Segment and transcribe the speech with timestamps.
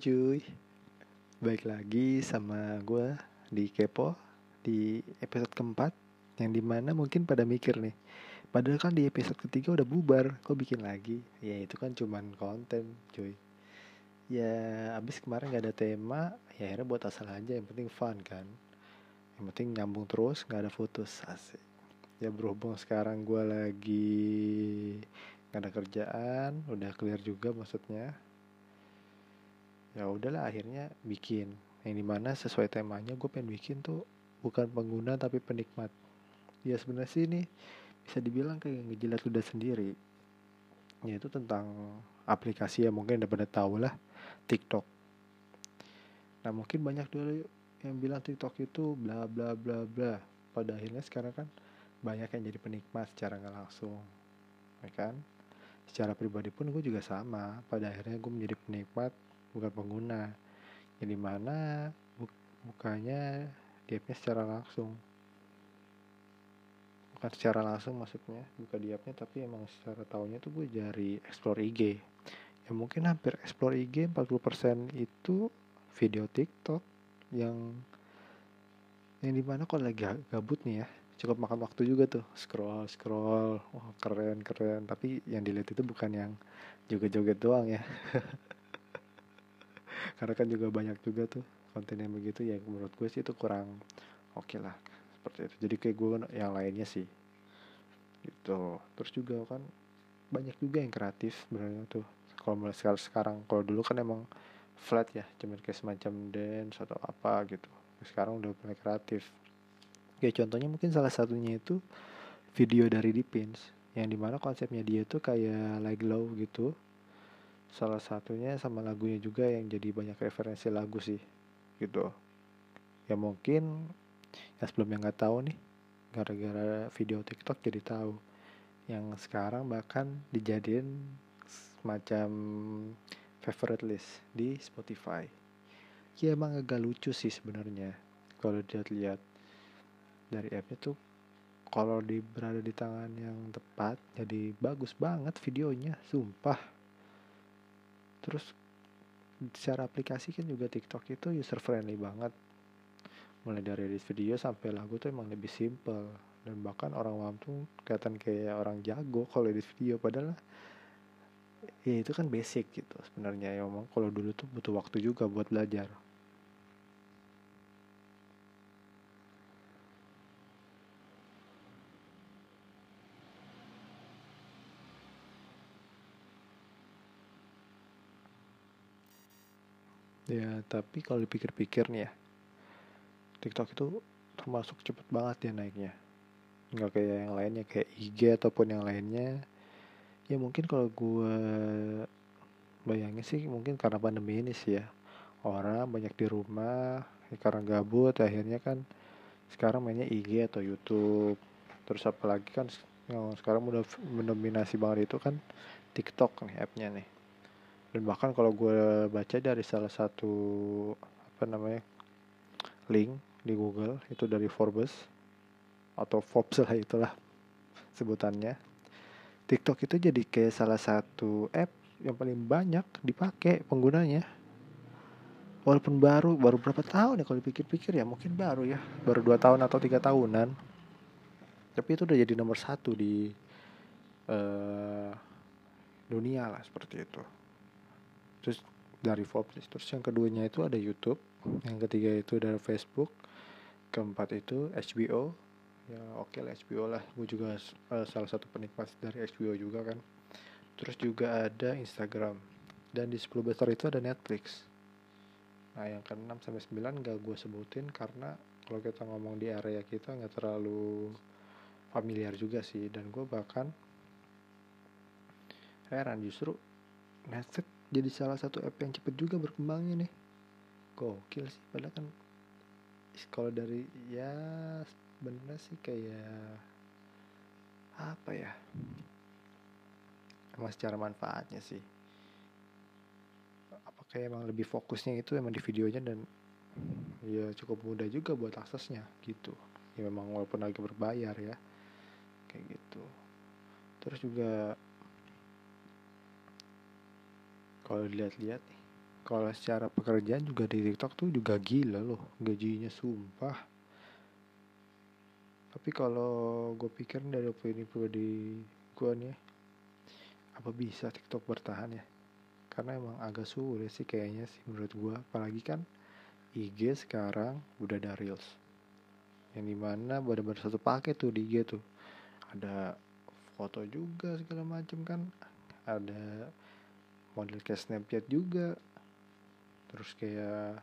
[0.00, 0.40] cuy.
[1.44, 3.20] Baik lagi sama gue
[3.52, 4.16] di Kepo
[4.64, 5.92] Di episode keempat
[6.40, 7.92] Yang di mana mungkin pada mikir nih
[8.48, 11.20] Padahal kan di episode ketiga udah bubar Kok bikin lagi?
[11.44, 13.36] Ya itu kan cuman konten cuy.
[14.32, 18.48] Ya abis kemarin gak ada tema Ya akhirnya buat asal aja Yang penting fun kan.
[19.36, 21.60] Yang penting nyambung terus gak ada putus Asik.
[22.24, 24.16] Ya berhubung sekarang gue lagi
[25.50, 28.14] nggak ada kerjaan udah clear juga maksudnya
[29.94, 31.54] ya udahlah akhirnya bikin.
[31.80, 34.04] Yang di mana sesuai temanya gue pengen bikin tuh
[34.44, 35.88] bukan pengguna tapi penikmat.
[36.64, 37.40] Ya sebenarnya sih ini
[38.04, 39.96] bisa dibilang kayak ngejilat udah sendiri.
[41.08, 41.96] Yaitu tentang
[42.28, 43.96] aplikasi yang mungkin udah pada tahu lah
[44.44, 44.84] TikTok.
[46.44, 47.44] Nah mungkin banyak dulu
[47.80, 50.20] yang bilang TikTok itu bla bla bla bla.
[50.52, 51.48] Pada akhirnya sekarang kan
[52.00, 54.00] banyak yang jadi penikmat secara nggak langsung
[54.84, 55.14] ya kan?
[55.88, 57.64] Secara pribadi pun gue juga sama.
[57.66, 59.12] Pada akhirnya gue menjadi penikmat
[59.54, 60.30] bukan pengguna.
[61.00, 61.88] Jadi mana
[62.66, 63.48] bukanya
[63.88, 64.94] di appnya secara langsung.
[67.16, 71.60] Bukan secara langsung maksudnya buka di appnya tapi emang secara tahunya tuh gue dari explore
[71.60, 72.00] IG
[72.70, 75.50] ya mungkin hampir explore IG 40% itu
[75.98, 76.78] video TikTok
[77.34, 77.74] yang
[79.20, 80.88] yang di mana kalau lagi gabut nih ya.
[81.20, 83.60] Cukup makan waktu juga tuh scroll scroll.
[83.74, 84.88] Wah keren keren.
[84.88, 86.32] Tapi yang dilihat itu bukan yang
[86.88, 87.82] joget-joget doang ya
[90.18, 93.78] karena kan juga banyak juga tuh konten yang begitu ya menurut gue sih itu kurang
[94.34, 94.74] oke okay lah
[95.20, 95.56] seperti itu.
[95.68, 97.06] Jadi kayak gue yang lainnya sih
[98.24, 98.80] gitu.
[98.96, 99.62] Terus juga kan
[100.30, 102.06] banyak juga yang kreatif sebenarnya tuh.
[102.40, 104.24] Kalau mulai sekarang sekarang kalau dulu kan emang
[104.80, 107.68] flat ya cuman kayak semacam dance atau apa gitu.
[108.00, 109.28] Sekarang udah mulai kreatif.
[110.24, 111.80] Ya contohnya mungkin salah satunya itu
[112.56, 113.60] video dari Dipins
[113.92, 116.72] yang di mana konsepnya dia tuh kayak like low gitu
[117.70, 121.18] salah satunya sama lagunya juga yang jadi banyak referensi lagu sih
[121.78, 122.10] gitu.
[123.06, 123.90] Ya mungkin
[124.58, 125.58] yang sebelumnya nggak tahu nih
[126.10, 128.14] gara-gara video TikTok jadi tahu.
[128.90, 130.98] Yang sekarang bahkan dijadiin
[131.46, 132.30] semacam
[133.40, 135.26] favorite list di Spotify.
[136.20, 137.94] Ya emang agak lucu sih sebenarnya
[138.42, 139.20] kalau dilihat-lihat.
[140.30, 140.94] Dari appnya tuh
[141.70, 146.79] kalau di berada di tangan yang tepat jadi bagus banget videonya sumpah
[148.20, 148.44] terus
[149.56, 152.32] secara aplikasi kan juga TikTok itu user friendly banget.
[153.48, 156.12] Mulai dari edit video sampai lagu tuh emang lebih simple.
[156.40, 159.96] Dan bahkan orang awam tuh kelihatan kayak orang jago kalau edit video.
[159.96, 160.36] Padahal
[161.84, 163.56] ya itu kan basic gitu sebenarnya.
[163.56, 165.88] Ya emang kalau dulu tuh butuh waktu juga buat belajar
[180.30, 182.10] ya tapi kalau dipikir-pikir nih ya
[183.40, 184.04] TikTok itu
[184.36, 185.92] termasuk cepet banget ya naiknya.
[186.76, 189.40] Nggak kayak yang lainnya kayak IG ataupun yang lainnya.
[190.28, 191.34] Ya mungkin kalau gue
[192.84, 194.84] bayangin sih mungkin karena pandemi ini sih ya.
[195.40, 197.00] Orang banyak di rumah
[197.32, 198.84] ya karena gabut akhirnya kan
[199.56, 201.40] sekarang mainnya IG atau YouTube.
[201.88, 202.68] Terus apalagi kan
[203.08, 205.40] yang sekarang udah mendominasi banget itu kan
[205.96, 207.06] TikTok nih appnya nih
[207.90, 210.30] dan bahkan kalau gue baca dari salah satu
[211.02, 211.82] apa namanya
[212.86, 214.94] link di Google itu dari Forbes
[215.98, 217.12] atau Forbes lah itulah
[217.98, 218.54] sebutannya.
[219.50, 224.22] TikTok itu jadi kayak salah satu app yang paling banyak dipakai penggunanya.
[225.66, 228.78] Walaupun baru baru berapa tahun ya kalau dipikir-pikir ya mungkin baru ya.
[229.02, 230.54] Baru dua tahun atau tiga tahunan.
[231.74, 233.34] Tapi itu udah jadi nomor satu di
[234.30, 235.10] uh,
[236.06, 237.39] dunia lah seperti itu
[238.40, 238.60] terus
[239.00, 241.18] dari Forbes terus yang keduanya itu ada YouTube.
[241.64, 243.08] Yang ketiga itu dari Facebook.
[243.90, 245.34] Keempat itu HBO
[245.90, 247.02] ya oke okay lah HBO lah.
[247.18, 247.58] Gue juga
[247.90, 249.98] uh, salah satu penikmat dari HBO juga kan.
[250.78, 252.38] Terus juga ada Instagram.
[252.90, 254.66] Dan di 10 besar itu ada Netflix.
[255.78, 258.34] Nah yang ke 6 sampai 9 gak gue sebutin karena
[258.66, 261.10] kalau kita ngomong di area kita nggak terlalu
[261.90, 262.86] familiar juga sih.
[262.86, 263.66] Dan gue bahkan
[265.90, 266.54] heran justru
[267.26, 270.10] Netflix jadi salah satu app yang cepet juga berkembangnya nih.
[270.94, 272.06] Gokil sih padahal kan
[273.34, 274.30] kalau dari ya
[274.86, 276.54] sebenarnya sih kayak
[277.98, 278.50] apa ya?
[280.54, 281.82] Emang secara manfaatnya sih.
[283.74, 286.22] Apakah emang lebih fokusnya itu emang di videonya dan
[287.26, 289.52] ya cukup mudah juga buat aksesnya gitu.
[289.98, 291.56] Ya memang walaupun agak berbayar ya
[292.46, 293.02] kayak gitu.
[294.00, 294.78] Terus juga
[297.90, 298.80] kalau dilihat-lihat nih
[299.26, 303.58] kalau secara pekerjaan juga di TikTok tuh juga gila loh gajinya sumpah.
[305.70, 308.62] Tapi kalau gue pikir dari opini pribadi
[308.94, 309.34] gue nih
[310.54, 312.04] apa bisa TikTok bertahan ya?
[312.70, 315.82] Karena emang agak sulit sih kayaknya sih menurut gue apalagi kan
[316.54, 318.46] IG sekarang udah ada Reels.
[319.58, 321.82] Yang di mana benar-benar satu paket tuh di IG tuh.
[322.54, 322.94] Ada
[323.54, 325.20] foto juga segala macam kan.
[325.86, 326.50] Ada
[327.34, 328.74] model kayak Snapchat juga.
[329.90, 330.82] Terus kayak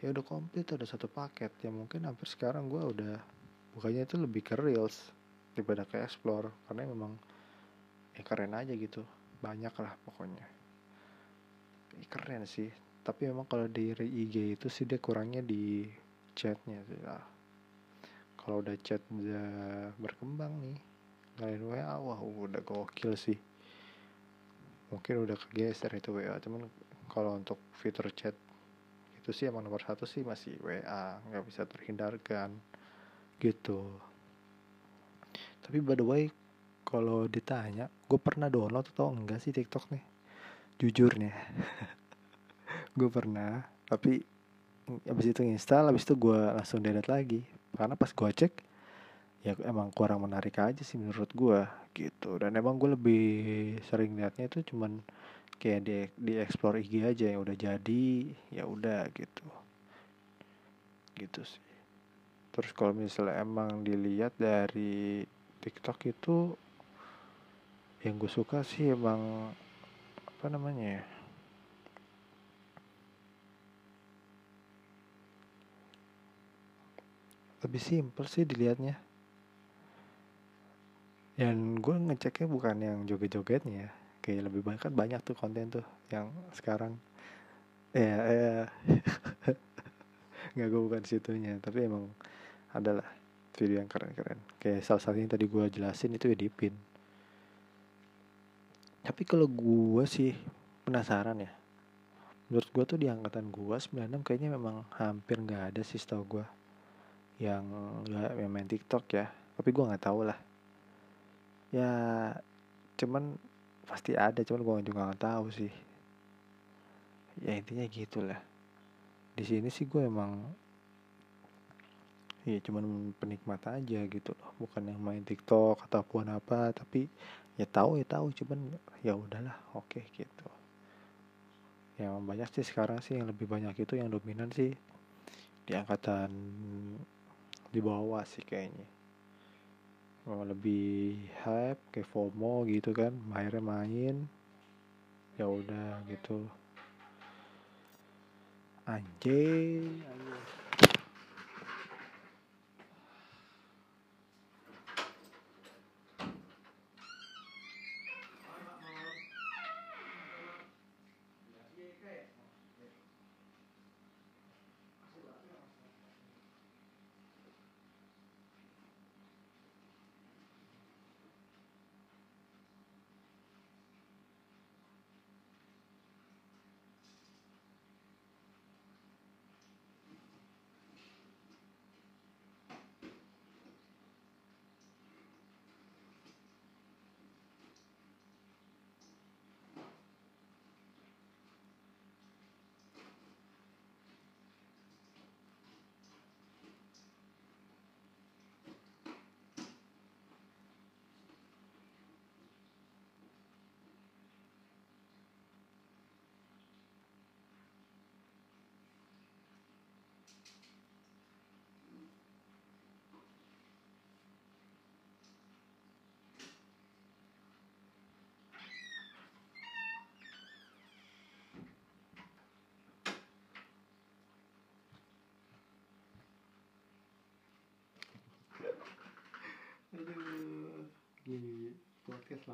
[0.00, 1.50] ya udah komplit ada satu paket.
[1.62, 3.16] Yang mungkin hampir sekarang gue udah
[3.76, 5.10] bukannya itu lebih ke reels
[5.54, 6.50] daripada ke explore.
[6.66, 7.12] Karena memang
[8.14, 9.02] ya keren aja gitu.
[9.40, 10.46] Banyak lah pokoknya.
[11.96, 12.70] Ya, keren sih.
[13.00, 15.88] Tapi memang kalau di IG itu sih dia kurangnya di
[16.36, 17.40] chatnya sih lah
[18.40, 20.78] kalau udah chat udah berkembang nih.
[21.36, 23.36] Ngalain WA wah udah gokil sih
[24.90, 26.66] mungkin udah kegeser itu WA cuman
[27.10, 28.34] kalau untuk fitur chat
[29.18, 32.54] itu sih emang nomor satu sih masih WA nggak bisa terhindarkan
[33.40, 33.86] gitu.
[35.64, 36.24] Tapi by the way
[36.84, 40.04] kalau ditanya gue pernah download atau enggak sih TikTok nih?
[40.80, 41.34] Jujur nih.
[42.98, 44.18] Gue pernah tapi
[45.06, 47.40] abis itu install abis itu gue langsung delete lagi.
[47.76, 48.69] Karena pas gue cek
[49.40, 51.60] ya emang kurang menarik aja sih menurut gue
[51.96, 52.36] gitu.
[52.36, 53.24] Dan emang gue lebih
[53.88, 55.00] sering liatnya itu cuman
[55.60, 58.04] kayak di di explore IG aja yang udah jadi
[58.52, 59.46] ya udah gitu.
[61.16, 61.64] Gitu sih.
[62.50, 65.24] Terus kalau misalnya emang dilihat dari
[65.60, 66.36] TikTok itu
[68.04, 69.52] yang gue suka sih emang
[70.28, 71.04] apa namanya ya?
[77.60, 79.09] Lebih simpel sih dilihatnya
[81.40, 83.90] dan gue ngeceknya bukan yang joget-jogetnya ya.
[84.20, 87.00] Kayak lebih banyak kan banyak tuh konten tuh yang sekarang.
[87.96, 88.56] Ya ya.
[90.54, 91.56] Nggak gue bukan situnya.
[91.64, 92.12] Tapi emang
[92.76, 93.08] adalah
[93.56, 94.36] video yang keren-keren.
[94.60, 96.76] Kayak salah satunya tadi gue jelasin itu ya Dipin
[99.00, 100.36] tapi kalau gue sih
[100.84, 101.52] penasaran ya.
[102.50, 106.44] Menurut gue tuh di angkatan gue 96 kayaknya memang hampir nggak ada sih tau gue
[107.40, 107.64] yang
[108.04, 109.26] nggak main TikTok ya.
[109.56, 110.49] Tapi gue nggak tahu lah
[111.70, 111.90] ya
[112.98, 113.38] cuman
[113.86, 115.72] pasti ada cuman gue juga nggak tahu sih.
[117.40, 118.40] Ya intinya gitulah.
[119.34, 120.44] Di sini sih gue emang
[122.44, 124.50] ya cuman penikmat aja gitu loh.
[124.60, 127.08] Bukan yang main TikTok ataupun apa tapi
[127.56, 128.30] ya tahu ya tahu.
[128.34, 130.50] Cuman ya udahlah oke okay, gitu
[132.00, 134.72] yang banyak sih sekarang sih yang lebih banyak itu yang dominan sih
[135.68, 136.32] di angkatan
[137.68, 138.88] di bawah sih kayaknya
[140.28, 144.16] oh, lebih hype kayak FOMO gitu kan akhirnya main.
[145.40, 146.44] Ya udah gitu.
[148.84, 150.02] Anjing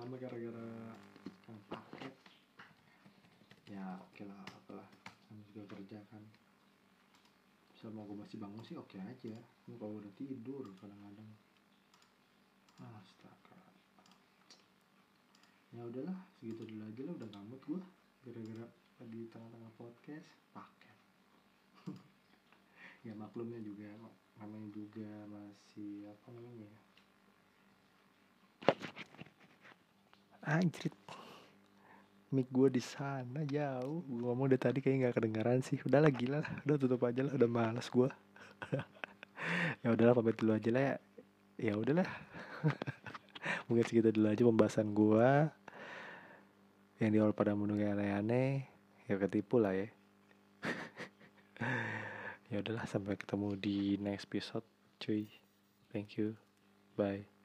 [0.07, 0.71] lama gara-gara
[1.51, 2.15] yang paket.
[3.67, 4.87] Ya oke lah apalah.
[5.03, 6.23] Kan juga kerja kan.
[7.75, 9.35] Selama gue masih bangun sih oke okay aja
[9.67, 11.27] kalau udah tidur kadang-kadang.
[12.79, 13.59] Astaga.
[15.75, 17.83] Ya udahlah segitu dulu aja lah udah ngamut gue
[18.31, 18.67] gara-gara
[19.03, 20.99] lagi tengah-tengah podcast paket.
[23.03, 23.91] Ya maklumnya juga
[24.39, 26.86] namanya juga masih apa namanya ya
[30.47, 30.95] anjrit.
[32.35, 34.03] Mic gue di sana jauh.
[34.07, 35.79] Gue ngomong dari tadi kayak nggak kedengaran sih.
[35.83, 36.53] Udah lah gila lah.
[36.67, 38.09] Udah tutup aja lah udah malas gue
[39.85, 40.97] ya udahlah pamit dulu aja lah ya.
[41.57, 42.09] Ya udahlah
[43.67, 45.29] mungkin segitu dulu aja pembahasan gue
[46.97, 48.65] yang di awal pada menunggu aneh-aneh
[49.07, 49.89] ya ketipu lah ya.
[52.47, 54.63] Ya udahlah sampai ketemu di next episode
[55.03, 55.27] cuy.
[55.91, 56.39] Thank you.
[56.95, 57.36] Bye